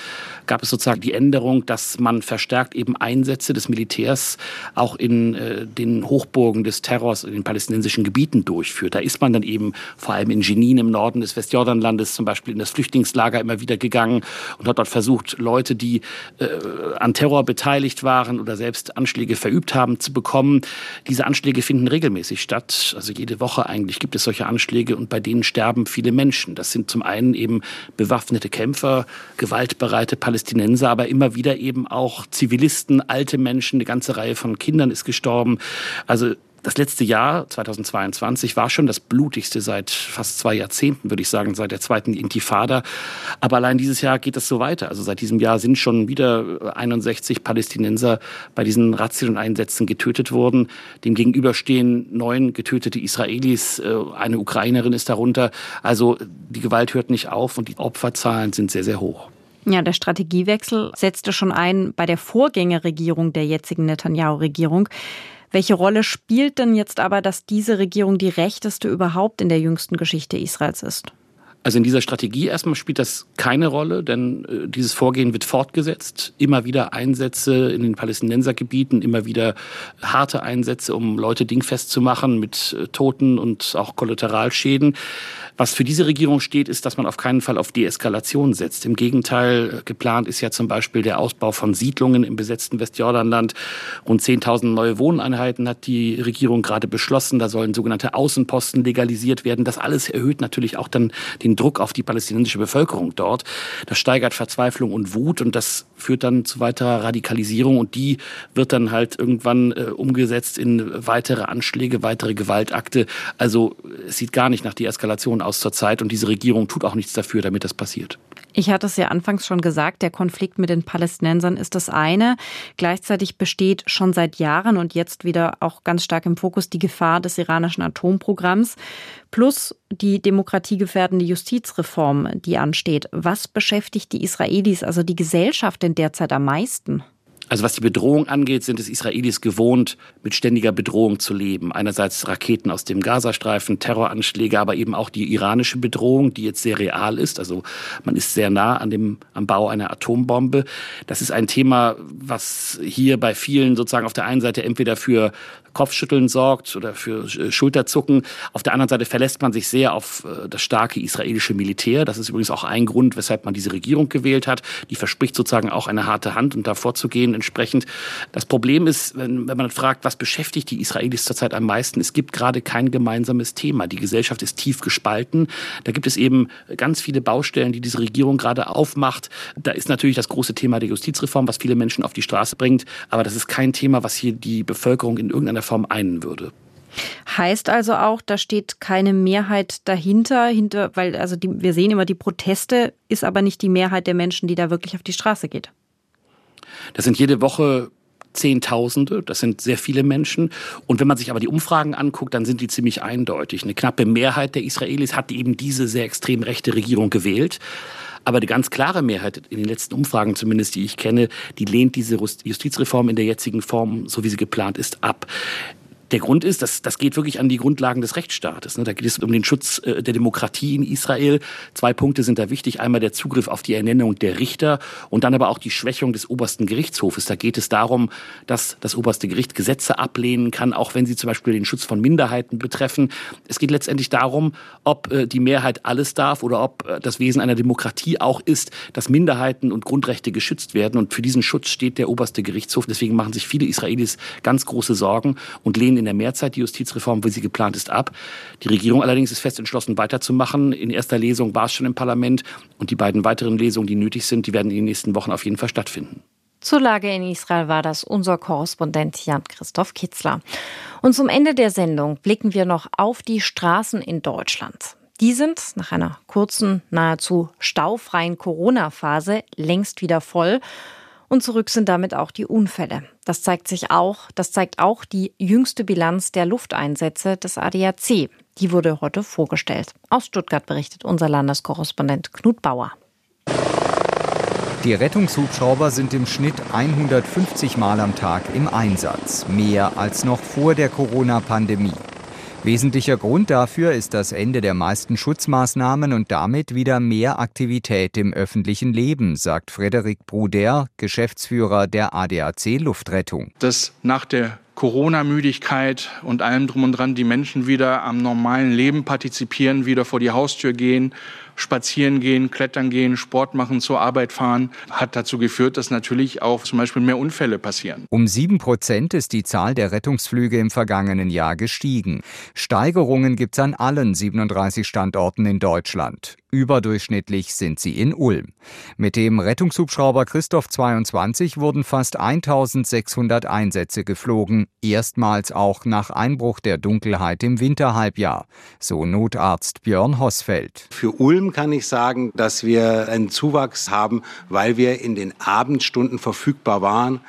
gab 0.46 0.64
es 0.64 0.70
sozusagen 0.70 1.02
die 1.02 1.14
Änderung, 1.14 1.66
dass 1.66 2.00
man 2.00 2.22
verstärkt 2.22 2.76
eben 2.76 2.96
Einsätze 2.96 3.54
des 3.54 3.70
Militärs 3.70 4.38
auch 4.76 4.96
in 4.96 5.36
äh, 5.36 5.66
den 5.66 6.08
Hochburgen 6.08 6.64
des 6.64 6.82
Terrors 6.82 7.24
in 7.24 7.34
den 7.34 7.44
palästinensischen 7.44 8.04
Gebieten 8.04 8.46
durchführt. 8.46 8.96
Da 8.96 9.00
ist 9.00 9.22
man 9.22 9.34
dann 9.34 9.44
eben 9.44 9.74
vor 9.98 10.16
allem 10.16 10.30
in 10.30 10.42
Jenin 10.42 10.78
im 10.78 10.92
Norden 10.92 11.22
des 11.22 11.36
Westjordanlandes 11.36 12.14
zum 12.14 12.26
Beispiel 12.26 12.54
in 12.54 12.60
das 12.60 12.72
Flüchtlingslager 12.72 13.40
immer 13.40 13.60
wieder 13.60 13.78
gegangen 13.78 14.22
und 14.58 14.68
hat 14.68 14.78
dort 14.78 14.88
versucht, 14.88 15.38
Leute, 15.40 15.76
die 15.76 16.02
äh, 16.40 16.48
an 17.00 17.14
Terror 17.14 17.44
beteiligt 17.44 18.04
waren 18.04 18.40
oder 18.40 18.56
selbst 18.56 18.98
Anschläge 18.98 19.36
verübt 19.36 19.74
haben, 19.76 20.00
zu 20.00 20.14
bekommen. 20.14 20.62
Diese 21.08 21.26
Anschläge 21.26 21.62
finden 21.62 21.88
regelmäßig 21.88 22.42
statt 22.42 22.96
also 23.00 23.14
jede 23.14 23.40
Woche 23.40 23.68
eigentlich 23.68 24.00
gibt 24.00 24.14
es 24.16 24.26
solche 24.26 24.46
Anschläge 24.46 24.98
und 24.98 25.08
bei 25.08 25.22
denen 25.22 25.44
sterben 25.44 25.86
viele 25.86 26.12
Menschen. 26.12 26.54
Das 26.54 26.74
sind 26.74 26.92
zum 26.92 27.02
einen 27.02 27.34
eben 27.34 27.62
bewaffnete 27.96 28.50
Kämpfer, 28.50 29.06
gewaltbereite 29.38 30.18
Palästinenser, 30.18 30.90
aber 30.90 31.08
immer 31.08 31.34
wieder 31.34 31.56
eben 31.56 31.88
auch 31.88 32.28
Zivilisten, 32.28 33.02
alte 33.10 33.38
Menschen, 33.38 33.78
eine 33.78 33.86
ganze 33.86 34.18
Reihe 34.18 34.36
von 34.36 34.60
Kindern 34.60 34.92
ist 34.92 35.06
gestorben. 35.06 35.60
Also 36.08 36.36
das 36.64 36.78
letzte 36.78 37.04
Jahr, 37.04 37.48
2022, 37.50 38.56
war 38.56 38.70
schon 38.70 38.88
das 38.88 39.00
blutigste 39.00 39.62
seit 39.62 39.90
fast 39.90 40.40
zwei 40.40 40.54
Jahrzehnten, 40.56 41.10
würde 41.10 41.22
ich 41.22 41.30
sagen, 41.30 41.56
seit 41.56 41.72
der 41.72 41.80
zweiten 41.80 42.14
Intifada. 42.14 42.84
Aber 43.40 43.58
allein 43.58 43.78
dieses 43.78 44.02
Jahr 44.02 44.20
geht 44.20 44.38
es 44.38 44.48
so 44.48 44.60
weiter. 44.60 44.90
Also 44.90 45.04
seit 45.04 45.22
diesem 45.22 45.40
Jahr 45.40 45.60
sind 45.60 45.78
schon 45.78 46.08
wieder 46.08 46.76
61 46.76 47.44
Palästinenser 47.44 48.20
bei 48.56 48.64
diesen 48.64 48.94
Razzien 48.94 49.32
und 49.32 49.38
Einsätzen 49.38 49.88
getötet 49.88 50.32
worden. 50.32 50.68
Dem 51.06 51.16
gegenüber 51.16 51.54
stehen 51.54 52.08
neun 52.12 52.54
getötete 52.54 53.00
Israelis, 53.00 53.80
äh, 53.80 53.96
eine 54.16 54.40
Ukrainerin 54.40 54.94
ist 54.94 55.10
darunter. 55.10 55.52
Also 55.84 56.18
die 56.50 56.62
Gewalt 56.62 56.94
hört 56.94 57.10
nicht 57.10 57.30
auf 57.30 57.58
und 57.58 57.70
die 57.70 57.78
Opferzahlen 57.78 58.54
sind 58.54 58.72
sehr, 58.72 58.84
sehr 58.84 59.00
hoch. 59.00 59.30
Ja, 59.66 59.82
der 59.82 59.94
Strategiewechsel 59.94 60.92
setzte 60.96 61.34
schon 61.34 61.52
ein 61.52 61.94
bei 61.96 62.06
der 62.06 62.18
Vorgängerregierung 62.18 63.34
der 63.34 63.46
jetzigen 63.46 63.86
Netanyahu-Regierung. 63.86 64.90
Welche 65.52 65.74
Rolle 65.74 66.04
spielt 66.04 66.60
denn 66.60 66.76
jetzt 66.76 67.00
aber, 67.00 67.22
dass 67.22 67.46
diese 67.46 67.80
Regierung 67.80 68.18
die 68.18 68.30
rechteste 68.30 68.88
überhaupt 68.88 69.42
in 69.42 69.50
der 69.50 69.60
jüngsten 69.60 69.98
Geschichte 69.98 70.38
Israels 70.38 70.84
ist? 70.84 71.12
Also 71.62 71.78
in 71.78 71.84
dieser 71.84 72.02
Strategie 72.02 72.48
erstmal 72.48 72.76
spielt 72.76 73.00
das 73.00 73.28
keine 73.36 73.68
Rolle, 73.68 74.02
denn 74.02 74.46
äh, 74.46 74.68
dieses 74.70 74.94
Vorgehen 74.94 75.34
wird 75.34 75.44
fortgesetzt. 75.44 76.34
Immer 76.38 76.64
wieder 76.64 76.94
Einsätze 76.94 77.72
in 77.72 77.84
den 77.84 77.96
Palästinensergebieten, 77.96 79.02
immer 79.02 79.26
wieder 79.26 79.56
harte 80.02 80.42
Einsätze, 80.42 80.96
um 80.96 81.18
Leute 81.18 81.46
dingfest 81.46 81.92
zu 81.92 82.00
machen 82.00 82.40
mit 82.40 82.78
äh, 82.80 82.88
Toten 82.88 83.38
und 83.38 83.76
auch 83.78 83.98
Kollateralschäden. 83.98 84.96
Was 85.60 85.74
für 85.74 85.84
diese 85.84 86.06
Regierung 86.06 86.40
steht, 86.40 86.70
ist, 86.70 86.86
dass 86.86 86.96
man 86.96 87.06
auf 87.06 87.18
keinen 87.18 87.42
Fall 87.42 87.58
auf 87.58 87.74
Deeskalation 87.74 88.54
setzt. 88.54 88.86
Im 88.86 88.96
Gegenteil, 88.96 89.82
geplant 89.84 90.26
ist 90.30 90.40
ja 90.40 90.52
zum 90.52 90.70
Beispiel 90.70 91.02
der 91.02 91.20
Ausbau 91.20 91.52
von 91.52 91.74
Siedlungen 91.74 92.24
im 92.24 92.38
besetzten 92.38 92.80
Westjordanland. 92.80 93.56
Rund 94.08 94.22
10.000 94.22 94.68
neue 94.68 94.98
Wohneinheiten 94.98 95.68
hat 95.68 95.86
die 95.86 96.22
Regierung 96.22 96.62
gerade 96.62 96.88
beschlossen. 96.88 97.40
Da 97.40 97.50
sollen 97.50 97.74
sogenannte 97.74 98.14
Außenposten 98.14 98.86
legalisiert 98.86 99.44
werden. 99.44 99.66
Das 99.66 99.78
alles 99.78 100.08
erhöht 100.08 100.40
natürlich 100.40 100.78
auch 100.78 100.88
dann 100.88 101.12
den 101.44 101.49
Druck 101.56 101.80
auf 101.80 101.94
die 101.94 102.04
palästinensische 102.04 102.58
Bevölkerung 102.58 103.16
dort. 103.16 103.44
Das 103.86 103.98
steigert 103.98 104.34
Verzweiflung 104.34 104.94
und 104.94 105.14
Wut 105.14 105.42
und 105.42 105.56
das 105.56 105.86
führt 105.96 106.24
dann 106.24 106.46
zu 106.46 106.60
weiterer 106.60 107.04
Radikalisierung 107.04 107.78
und 107.78 107.96
die 107.96 108.18
wird 108.56 108.72
dann 108.74 108.92
halt 108.92 109.20
irgendwann 109.20 109.74
äh, 109.74 109.92
umgesetzt 109.96 110.58
in 110.58 111.06
weitere 111.06 111.44
Anschläge, 111.44 112.02
weitere 112.04 112.34
Gewaltakte. 112.34 113.06
Also 113.38 113.76
es 114.08 114.18
sieht 114.18 114.32
gar 114.32 114.50
nicht 114.50 114.64
nach 114.64 114.74
Deeskalation 114.74 115.42
aus 115.42 115.50
aus 115.50 115.60
zur 115.60 115.72
Zeit 115.74 116.02
und 116.02 116.12
diese 116.12 116.28
Regierung 116.28 116.68
tut 116.68 116.86
auch 116.86 116.96
nichts 116.96 117.14
dafür, 117.14 117.42
damit 117.42 117.64
das 117.64 117.74
passiert. 117.74 118.18
Ich 118.54 118.70
hatte 118.70 118.88
es 118.88 118.98
ja 118.98 119.10
anfangs 119.10 119.46
schon 119.46 119.62
gesagt, 119.62 120.02
der 120.02 120.10
Konflikt 120.10 120.58
mit 120.58 120.70
den 120.70 120.84
Palästinensern 120.84 121.56
ist 121.56 121.76
das 121.76 121.90
eine. 121.90 122.36
Gleichzeitig 122.78 123.38
besteht 123.38 123.84
schon 123.86 124.12
seit 124.12 124.38
Jahren 124.38 124.78
und 124.78 124.96
jetzt 124.96 125.24
wieder 125.24 125.58
auch 125.60 125.84
ganz 125.84 126.04
stark 126.04 126.26
im 126.26 126.36
Fokus 126.36 126.70
die 126.70 126.80
Gefahr 126.80 127.20
des 127.20 127.38
iranischen 127.38 127.84
Atomprogramms 127.84 128.76
plus 129.32 129.76
die 129.92 130.22
demokratiegefährdende 130.22 131.26
Justizreform, 131.26 132.30
die 132.34 132.58
ansteht. 132.58 133.08
Was 133.12 133.48
beschäftigt 133.48 134.12
die 134.12 134.24
Israelis, 134.24 134.84
also 134.84 135.04
die 135.04 135.16
Gesellschaft 135.16 135.84
denn 135.84 135.96
derzeit 135.96 136.34
am 136.34 136.46
meisten? 136.46 137.04
Also 137.50 137.64
was 137.64 137.74
die 137.74 137.82
Bedrohung 137.82 138.28
angeht, 138.28 138.64
sind 138.64 138.80
es 138.80 138.88
Israelis 138.88 139.42
gewohnt, 139.42 139.98
mit 140.24 140.36
ständiger 140.36 140.72
Bedrohung 140.72 141.20
zu 141.20 141.34
leben. 141.34 141.72
Einerseits 141.72 142.28
Raketen 142.28 142.70
aus 142.70 142.86
dem 142.86 143.02
Gazastreifen, 143.02 143.80
Terroranschläge, 143.80 144.60
aber 144.60 144.76
eben 144.76 144.94
auch 144.94 145.10
die 145.10 145.34
iranische 145.34 145.80
Bedrohung, 145.80 146.34
die 146.34 146.44
jetzt 146.44 146.62
sehr 146.62 146.78
real 146.78 147.18
ist. 147.18 147.40
Also 147.40 147.64
man 148.04 148.16
ist 148.16 148.36
sehr 148.36 148.52
nah 148.52 148.78
an 148.78 148.92
dem, 148.92 149.18
am 149.34 149.48
Bau 149.48 149.68
einer 149.68 149.92
Atombombe. 149.92 150.64
Das 151.08 151.22
ist 151.22 151.32
ein 151.32 151.48
Thema, 151.48 151.96
was 152.00 152.80
hier 152.84 153.20
bei 153.20 153.34
vielen 153.34 153.76
sozusagen 153.76 154.06
auf 154.06 154.14
der 154.14 154.26
einen 154.26 154.42
Seite 154.42 154.64
entweder 154.64 154.96
für 154.96 155.32
Kopfschütteln 155.74 156.28
sorgt 156.28 156.76
oder 156.76 156.94
für 156.94 157.26
äh, 157.26 157.52
Schulterzucken. 157.52 158.24
Auf 158.54 158.64
der 158.64 158.74
anderen 158.74 158.90
Seite 158.90 159.06
verlässt 159.06 159.42
man 159.42 159.54
sich 159.54 159.68
sehr 159.68 159.94
auf 159.94 160.26
äh, 160.26 160.48
das 160.50 160.62
starke 160.62 161.00
israelische 161.00 161.54
Militär. 161.54 162.06
Das 162.06 162.18
ist 162.18 162.30
übrigens 162.30 162.52
auch 162.52 162.64
ein 162.64 162.86
Grund, 162.86 163.16
weshalb 163.18 163.46
man 163.46 163.54
diese 163.54 163.72
Regierung 163.72 164.10
gewählt 164.10 164.48
hat. 164.48 164.62
Die 164.90 164.96
verspricht 164.96 165.36
sozusagen 165.36 165.70
auch 165.70 165.88
eine 165.88 166.06
harte 166.06 166.36
Hand 166.36 166.56
und 166.56 166.68
davor 166.68 166.96
zu 166.96 167.08
gehen 167.08 167.34
entsprechend. 167.40 167.86
Das 168.32 168.46
Problem 168.46 168.88
ist, 168.88 169.18
wenn, 169.18 169.48
wenn 169.48 169.58
man 169.58 169.70
fragt, 169.70 170.06
was 170.06 170.16
beschäftigt 170.16 170.70
die 170.72 170.82
Israelis 170.82 171.26
zurzeit 171.26 171.54
am 171.54 171.64
meisten, 171.64 172.00
es 172.00 172.14
gibt 172.14 172.34
gerade 172.34 172.62
kein 172.62 172.92
gemeinsames 172.92 173.54
Thema. 173.54 173.88
Die 173.88 173.96
Gesellschaft 173.96 174.42
ist 174.42 174.58
tief 174.58 174.82
gespalten. 174.82 175.48
Da 175.86 175.92
gibt 175.92 176.06
es 176.08 176.18
eben 176.18 176.50
ganz 176.78 177.02
viele 177.02 177.22
Baustellen, 177.22 177.72
die 177.72 177.82
diese 177.82 178.00
Regierung 178.00 178.38
gerade 178.38 178.68
aufmacht. 178.68 179.30
Da 179.56 179.72
ist 179.72 179.90
natürlich 179.90 180.16
das 180.16 180.30
große 180.30 180.54
Thema 180.54 180.80
der 180.80 180.90
Justizreform, 180.90 181.48
was 181.48 181.58
viele 181.58 181.76
Menschen 181.76 182.04
auf 182.04 182.14
die 182.14 182.22
Straße 182.22 182.56
bringt. 182.56 182.86
Aber 183.10 183.24
das 183.24 183.36
ist 183.36 183.48
kein 183.48 183.74
Thema, 183.74 184.04
was 184.04 184.16
hier 184.16 184.34
die 184.34 184.64
Bevölkerung 184.64 185.18
in 185.18 185.30
irgendeiner 185.30 185.62
Form 185.62 185.86
einen 185.90 186.24
würde. 186.24 186.52
Heißt 187.38 187.70
also 187.70 187.94
auch, 187.94 188.22
da 188.22 188.38
steht 188.38 188.82
keine 188.82 189.14
Mehrheit 189.14 189.88
dahinter, 189.88 190.48
hinter, 190.48 190.92
weil 190.96 191.16
also 191.16 191.36
die, 191.36 191.50
wir 191.62 191.74
sehen 191.74 191.92
immer 191.92 192.06
die 192.06 192.16
Proteste, 192.16 192.94
ist 193.08 193.24
aber 193.24 193.42
nicht 193.42 193.62
die 193.62 193.70
Mehrheit 193.70 194.08
der 194.08 194.16
Menschen, 194.16 194.48
die 194.48 194.56
da 194.56 194.70
wirklich 194.70 194.96
auf 194.96 195.04
die 195.04 195.14
Straße 195.14 195.50
geht. 195.50 195.72
Das 196.94 197.06
sind 197.06 197.18
jede 197.18 197.42
Woche 197.42 197.92
Zehntausende, 198.34 199.24
das 199.24 199.40
sind 199.40 199.62
sehr 199.62 199.78
viele 199.78 200.04
Menschen. 200.04 200.52
Und 200.86 201.00
wenn 201.00 201.08
man 201.08 201.18
sich 201.18 201.32
aber 201.32 201.40
die 201.40 201.48
Umfragen 201.48 201.96
anguckt, 201.96 202.34
dann 202.34 202.46
sind 202.46 202.62
die 202.62 202.68
ziemlich 202.68 203.02
eindeutig. 203.02 203.64
Eine 203.64 203.74
knappe 203.74 204.06
Mehrheit 204.06 204.56
der 204.56 204.64
Israelis 204.64 205.16
hat 205.16 205.32
eben 205.32 205.58
diese 205.58 205.88
sehr 205.88 206.04
extrem 206.04 206.44
rechte 206.44 206.76
Regierung 206.76 207.10
gewählt. 207.10 207.60
Aber 208.26 208.40
die 208.40 208.48
ganz 208.48 208.70
klare 208.70 209.02
Mehrheit 209.02 209.42
in 209.50 209.58
den 209.58 209.66
letzten 209.66 209.96
Umfragen 209.96 210.36
zumindest, 210.36 210.76
die 210.76 210.84
ich 210.84 210.98
kenne, 210.98 211.30
die 211.58 211.66
lehnt 211.66 211.96
diese 211.96 212.18
Justizreform 212.18 213.10
in 213.10 213.16
der 213.16 213.26
jetzigen 213.26 213.62
Form, 213.62 214.08
so 214.08 214.24
wie 214.24 214.30
sie 214.30 214.38
geplant 214.38 214.78
ist, 214.78 215.04
ab. 215.04 215.26
Der 216.12 216.20
Grund 216.20 216.44
ist, 216.44 216.62
dass 216.62 216.82
das 216.82 216.98
geht 216.98 217.16
wirklich 217.16 217.40
an 217.40 217.50
die 217.50 217.58
Grundlagen 217.58 218.02
des 218.02 218.16
Rechtsstaates. 218.16 218.78
Ne? 218.78 218.84
Da 218.84 218.94
geht 218.94 219.06
es 219.06 219.20
um 219.20 219.32
den 219.32 219.44
Schutz 219.44 219.80
äh, 219.84 220.02
der 220.02 220.14
Demokratie 220.14 220.76
in 220.76 220.84
Israel. 220.84 221.40
Zwei 221.74 221.94
Punkte 221.94 222.24
sind 222.24 222.40
da 222.40 222.50
wichtig. 222.50 222.80
Einmal 222.80 223.00
der 223.00 223.14
Zugriff 223.14 223.48
auf 223.48 223.62
die 223.62 223.74
Ernennung 223.76 224.16
der 224.16 224.40
Richter 224.40 224.80
und 225.10 225.24
dann 225.24 225.34
aber 225.34 225.50
auch 225.50 225.60
die 225.60 225.70
Schwächung 225.70 226.14
des 226.14 226.30
obersten 226.30 226.66
Gerichtshofes. 226.66 227.26
Da 227.26 227.36
geht 227.36 227.58
es 227.58 227.70
darum, 227.70 228.10
dass 228.48 228.78
das 228.80 228.96
oberste 228.96 229.28
Gericht 229.28 229.54
Gesetze 229.54 230.00
ablehnen 230.00 230.52
kann, 230.52 230.74
auch 230.74 230.96
wenn 230.96 231.06
sie 231.06 231.16
zum 231.16 231.28
Beispiel 231.28 231.54
den 231.54 231.66
Schutz 231.66 231.84
von 231.84 232.02
Minderheiten 232.02 232.58
betreffen. 232.58 233.12
Es 233.48 233.60
geht 233.60 233.70
letztendlich 233.70 234.10
darum, 234.10 234.54
ob 234.84 235.12
äh, 235.12 235.28
die 235.28 235.40
Mehrheit 235.40 235.86
alles 235.86 236.16
darf 236.16 236.42
oder 236.42 236.64
ob 236.64 236.88
äh, 236.88 237.00
das 237.00 237.20
Wesen 237.20 237.42
einer 237.42 237.56
Demokratie 237.56 238.20
auch 238.20 238.42
ist, 238.42 238.72
dass 238.94 239.10
Minderheiten 239.10 239.72
und 239.72 239.86
Grundrechte 239.86 240.32
geschützt 240.32 240.74
werden. 240.74 240.98
Und 240.98 241.14
für 241.14 241.22
diesen 241.22 241.44
Schutz 241.44 241.70
steht 241.70 242.00
der 242.00 242.10
oberste 242.10 242.42
Gerichtshof. 242.42 242.88
Deswegen 242.88 243.16
machen 243.16 243.34
sich 243.34 243.48
viele 243.48 243.68
Israelis 243.68 244.18
ganz 244.42 244.66
große 244.66 244.96
Sorgen 244.96 245.36
und 245.64 245.78
lehnen 245.78 245.99
in 246.00 246.06
der 246.06 246.14
Mehrzeit 246.14 246.56
die 246.56 246.62
Justizreform, 246.62 247.24
wie 247.24 247.30
sie 247.30 247.42
geplant 247.42 247.76
ist, 247.76 247.90
ab. 247.90 248.12
Die 248.64 248.70
Regierung 248.70 249.04
allerdings 249.04 249.32
ist 249.32 249.40
fest 249.40 249.60
entschlossen, 249.60 249.98
weiterzumachen. 249.98 250.74
In 250.74 250.90
erster 250.90 251.20
Lesung 251.20 251.54
war 251.54 251.66
es 251.66 251.74
schon 251.74 251.86
im 251.86 251.94
Parlament 251.94 252.44
und 252.78 252.90
die 252.90 252.96
beiden 252.96 253.24
weiteren 253.24 253.58
Lesungen, 253.58 253.88
die 253.88 253.96
nötig 253.96 254.26
sind, 254.26 254.48
die 254.48 254.54
werden 254.54 254.72
in 254.72 254.78
den 254.78 254.86
nächsten 254.86 255.16
Wochen 255.16 255.32
auf 255.32 255.46
jeden 255.46 255.58
Fall 255.58 255.70
stattfinden. 255.70 256.24
Zur 256.62 256.82
Lage 256.82 257.10
in 257.14 257.24
Israel 257.24 257.70
war 257.70 257.82
das 257.82 258.04
unser 258.04 258.38
Korrespondent 258.38 259.26
Jan-Christoph 259.26 259.94
Kitzler. 259.94 260.42
Und 261.02 261.14
zum 261.14 261.30
Ende 261.30 261.56
der 261.56 261.72
Sendung 261.72 262.18
blicken 262.18 262.54
wir 262.54 262.66
noch 262.66 262.88
auf 262.98 263.22
die 263.22 263.40
Straßen 263.40 264.02
in 264.02 264.22
Deutschland. 264.22 264.98
Die 265.22 265.34
sind 265.34 265.62
nach 265.76 265.92
einer 265.92 266.20
kurzen, 266.28 266.82
nahezu 266.90 267.50
staufreien 267.60 268.38
Corona-Phase 268.38 269.44
längst 269.56 270.02
wieder 270.02 270.22
voll. 270.22 270.60
Und 271.30 271.44
zurück 271.44 271.70
sind 271.70 271.88
damit 271.88 272.16
auch 272.16 272.32
die 272.32 272.46
Unfälle. 272.46 273.04
Das 273.24 273.44
zeigt 273.44 273.68
sich 273.68 273.92
auch, 273.92 274.32
das 274.34 274.52
zeigt 274.52 274.80
auch 274.80 275.06
die 275.06 275.34
jüngste 275.38 275.84
Bilanz 275.84 276.32
der 276.32 276.48
Lufteinsätze 276.48 277.38
des 277.38 277.60
ADAC. 277.60 278.30
Die 278.58 278.72
wurde 278.72 279.00
heute 279.00 279.22
vorgestellt. 279.22 279.94
Aus 280.10 280.26
Stuttgart 280.26 280.66
berichtet 280.66 281.06
unser 281.06 281.30
Landeskorrespondent 281.30 282.34
Knut 282.34 282.64
Bauer. 282.64 282.94
Die 284.84 284.94
Rettungshubschrauber 284.94 285.92
sind 285.92 286.14
im 286.14 286.26
Schnitt 286.26 286.56
150 286.72 287.78
Mal 287.78 288.00
am 288.00 288.16
Tag 288.16 288.44
im 288.56 288.68
Einsatz, 288.68 289.46
mehr 289.48 289.98
als 289.98 290.24
noch 290.24 290.40
vor 290.40 290.74
der 290.74 290.90
Corona-Pandemie. 290.90 291.94
Wesentlicher 292.64 293.16
Grund 293.16 293.50
dafür 293.50 293.94
ist 293.94 294.14
das 294.14 294.34
Ende 294.34 294.60
der 294.60 294.74
meisten 294.74 295.16
Schutzmaßnahmen 295.16 296.12
und 296.12 296.30
damit 296.30 296.76
wieder 296.76 297.00
mehr 297.00 297.40
Aktivität 297.40 298.18
im 298.18 298.34
öffentlichen 298.34 298.92
Leben, 298.94 299.38
sagt 299.38 299.72
Frederik 299.72 300.26
Bruder, 300.26 300.88
Geschäftsführer 300.98 301.88
der 301.88 302.14
ADAC 302.14 302.80
Luftrettung. 302.80 303.54
Dass 303.60 303.94
nach 304.04 304.26
der 304.26 304.60
Corona-Müdigkeit 304.80 306.10
und 306.24 306.42
allem 306.42 306.66
drum 306.66 306.86
und 306.86 306.94
dran 306.94 307.14
die 307.14 307.26
Menschen 307.26 307.68
wieder 307.68 308.02
am 308.04 308.22
normalen 308.22 308.72
Leben 308.72 309.04
partizipieren, 309.04 309.86
wieder 309.86 310.06
vor 310.06 310.22
die 310.22 310.32
Haustür 310.32 310.72
gehen, 310.72 311.14
spazieren 311.58 312.22
gehen, 312.22 312.50
klettern 312.50 312.90
gehen, 312.90 313.18
Sport 313.18 313.56
machen, 313.56 313.82
zur 313.82 314.00
Arbeit 314.00 314.32
fahren, 314.32 314.72
hat 314.90 315.18
dazu 315.18 315.38
geführt, 315.38 315.76
dass 315.76 315.92
natürlich 315.92 316.42
auch 316.42 316.64
zum 316.64 316.80
Beispiel 316.80 317.02
mehr 317.02 317.18
Unfälle 317.18 317.60
passieren. 317.60 318.06
Um 318.10 318.26
sieben 318.26 318.58
Prozent 318.58 319.14
ist 319.14 319.34
die 319.34 319.44
Zahl 319.44 319.76
der 319.76 319.92
Rettungsflüge 319.92 320.58
im 320.58 320.70
vergangenen 320.72 321.30
Jahr 321.30 321.58
gestiegen. 321.58 322.22
Steigerungen 322.56 323.36
gibt 323.36 323.56
es 323.56 323.60
an 323.60 323.74
allen 323.74 324.16
37 324.16 324.88
Standorten 324.88 325.46
in 325.46 325.60
Deutschland. 325.60 326.38
Überdurchschnittlich 326.52 327.54
sind 327.54 327.80
sie 327.80 328.00
in 328.00 328.14
Ulm. 328.14 328.54
Mit 328.98 329.16
dem 329.16 329.40
Rettungshubschrauber 329.40 330.26
Christoph 330.26 330.68
22 330.68 331.58
wurden 331.58 331.84
fast 331.84 332.20
1600 332.20 333.46
Einsätze 333.46 334.04
geflogen, 334.04 334.68
erstmals 334.82 335.52
auch 335.52 335.86
nach 335.86 336.10
Einbruch 336.10 336.60
der 336.60 336.78
Dunkelheit 336.78 337.44
im 337.44 337.60
Winterhalbjahr, 337.60 338.48
so 338.80 339.06
Notarzt 339.06 339.84
Björn 339.84 340.18
Hossfeld. 340.20 340.88
Für 340.90 341.12
Ulm 341.12 341.54
kann 341.54 341.72
ich 341.72 341.88
sagen, 341.88 342.32
dass 342.36 342.64
wir 342.64 343.10
einen 343.10 343.30
Zuwachs 343.30 343.92
haben, 343.92 344.24
weil 344.50 344.78
wir 344.78 345.02
in 345.02 345.14
den 345.14 345.34
Abendstunden 345.40 346.18
verfügbar 346.18 346.82
waren 346.82 347.22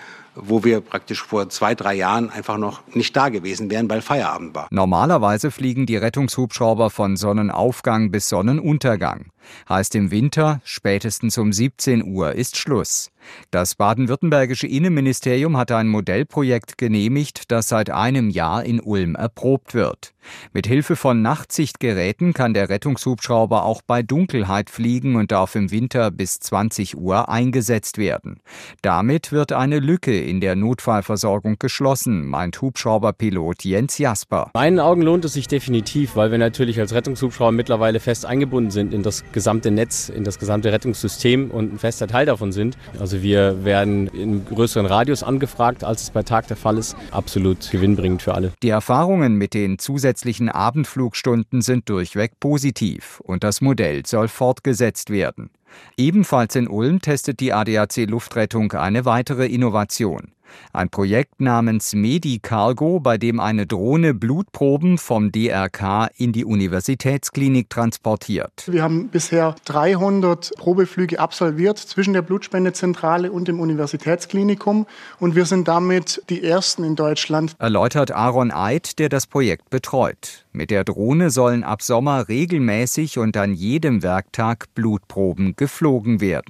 wo 0.43 0.65
wir 0.65 0.81
praktisch 0.81 1.23
vor 1.23 1.49
zwei, 1.49 1.75
drei 1.75 1.95
Jahren 1.95 2.31
einfach 2.31 2.59
noch 2.59 2.83
nicht 2.95 3.17
da 3.17 3.29
gewesen 3.29 3.71
wären, 3.71 3.89
weil 3.91 4.03
Feierabend 4.03 4.55
war. 4.55 4.69
Normalerweise 4.71 5.51
fliegen 5.51 5.87
die 5.87 5.97
Rettungshubschrauber 5.97 6.91
von 6.91 7.17
Sonnenaufgang 7.17 8.11
bis 8.11 8.29
Sonnenuntergang. 8.29 9.27
Heißt 9.69 9.95
im 9.95 10.11
Winter, 10.11 10.61
spätestens 10.65 11.39
um 11.39 11.53
17 11.53 12.05
Uhr 12.05 12.33
ist 12.33 12.57
Schluss. 12.57 13.11
Das 13.51 13.75
baden-württembergische 13.75 14.67
Innenministerium 14.67 15.57
hat 15.57 15.73
ein 15.73 15.89
Modellprojekt 15.89 16.79
genehmigt, 16.79 17.51
das 17.51 17.69
seit 17.69 17.91
einem 17.91 18.31
Jahr 18.31 18.65
in 18.65 18.81
Ulm 18.81 19.15
erprobt 19.15 19.75
wird. 19.75 20.13
Mit 20.53 20.67
Hilfe 20.67 20.97
von 20.97 21.23
Nachtsichtgeräten 21.23 22.33
kann 22.33 22.55
der 22.55 22.69
Rettungshubschrauber 22.69 23.65
auch 23.65 23.83
bei 23.83 24.03
Dunkelheit 24.03 24.71
fliegen 24.71 25.17
und 25.17 25.33
darf 25.33 25.55
im 25.55 25.71
Winter 25.71 26.11
bis 26.11 26.41
20 26.41 26.97
Uhr 26.97 27.29
eingesetzt 27.29 27.99
werden. 27.99 28.41
Damit 28.83 29.33
wird 29.33 29.53
eine 29.53 29.79
Lücke 29.79 30.19
in 30.19 30.41
der 30.41 30.57
Notfallversorgung 30.57 31.57
geschlossen, 31.59 32.27
meint 32.27 32.61
Hubschrauberpilot 32.61 33.65
Jens 33.65 33.99
Jasper. 33.99 34.51
In 34.55 34.61
meinen 34.61 34.81
Augen 34.81 35.03
lohnt 35.03 35.25
es 35.25 35.33
sich 35.35 35.49
definitiv, 35.49 36.17
weil 36.17 36.31
wir 36.31 36.39
natürlich 36.39 36.79
als 36.79 36.95
Rettungshubschrauber 36.95 37.53
mittlerweile 37.53 38.01
fest 38.01 38.27
eingebunden 38.27 38.71
sind 38.71 38.95
in 38.95 39.03
das 39.03 39.25
gesamte 39.33 39.71
Netz, 39.71 40.09
in 40.09 40.25
das 40.25 40.39
gesamte 40.39 40.73
Rettungssystem 40.73 41.51
und 41.51 41.75
ein 41.75 41.79
fester 41.79 42.07
Teil 42.07 42.27
davon 42.27 42.53
sind. 42.53 42.77
Also 43.11 43.25
wir 43.25 43.65
werden 43.65 44.07
in 44.07 44.45
größeren 44.45 44.87
Radius 44.87 45.25
angefragt, 45.25 45.83
als 45.83 46.05
es 46.05 46.11
bei 46.11 46.23
Tag 46.23 46.47
der 46.47 46.57
Fall 46.57 46.79
ist. 46.79 46.95
Absolut 47.11 47.69
gewinnbringend 47.73 48.23
für 48.23 48.37
alle. 48.37 48.53
Die 48.63 48.69
Erfahrungen 48.69 49.35
mit 49.35 49.53
den 49.53 49.81
zusätzlichen 49.81 50.49
Abendflugstunden 50.49 51.61
sind 51.61 51.89
durchweg 51.89 52.39
positiv 52.39 53.19
und 53.25 53.43
das 53.43 53.63
Modell 53.63 54.07
soll 54.07 54.29
fortgesetzt 54.29 55.11
werden. 55.11 55.51
Ebenfalls 55.97 56.55
in 56.55 56.69
Ulm 56.69 57.01
testet 57.01 57.41
die 57.41 57.53
ADAC 57.53 58.09
Luftrettung 58.09 58.71
eine 58.75 59.05
weitere 59.05 59.47
Innovation. 59.47 60.31
Ein 60.73 60.89
Projekt 60.89 61.41
namens 61.41 61.95
MediCargo, 61.95 63.01
bei 63.01 63.19
dem 63.19 63.41
eine 63.41 63.67
Drohne 63.67 64.15
Blutproben 64.15 64.99
vom 64.99 65.33
DRK 65.33 66.09
in 66.17 66.33
die 66.33 66.45
Universitätsklinik 66.45 67.71
transportiert. 67.71 68.65
Wir 68.67 68.83
haben 68.83 69.09
bisher 69.09 69.57
300 69.65 70.53
Probeflüge 70.57 71.19
absolviert 71.19 71.79
zwischen 71.79 72.13
der 72.15 72.23
Blutspendezentrale 72.23 73.33
und 73.33 73.49
dem 73.49 73.61
Universitätsklinikum 73.61 74.87
und 75.19 75.35
wir 75.35 75.47
sind 75.47 75.69
damit 75.69 76.23
die 76.31 76.43
ersten 76.43 76.85
in 76.85 76.97
Deutschland. 76.97 77.55
Erläutert 77.59 78.13
Aaron 78.13 78.51
Eid, 78.51 78.99
der 78.99 79.09
das 79.09 79.27
Projekt 79.27 79.71
betreut. 79.71 80.47
Mit 80.53 80.71
der 80.71 80.85
Drohne 80.85 81.31
sollen 81.31 81.63
ab 81.63 81.83
Sommer 81.83 82.29
regelmäßig 82.29 83.19
und 83.19 83.37
an 83.37 83.55
jedem 83.55 84.03
Werktag 84.03 84.67
Blutproben 84.75 85.55
geflogen 85.57 86.21
werden. 86.21 86.47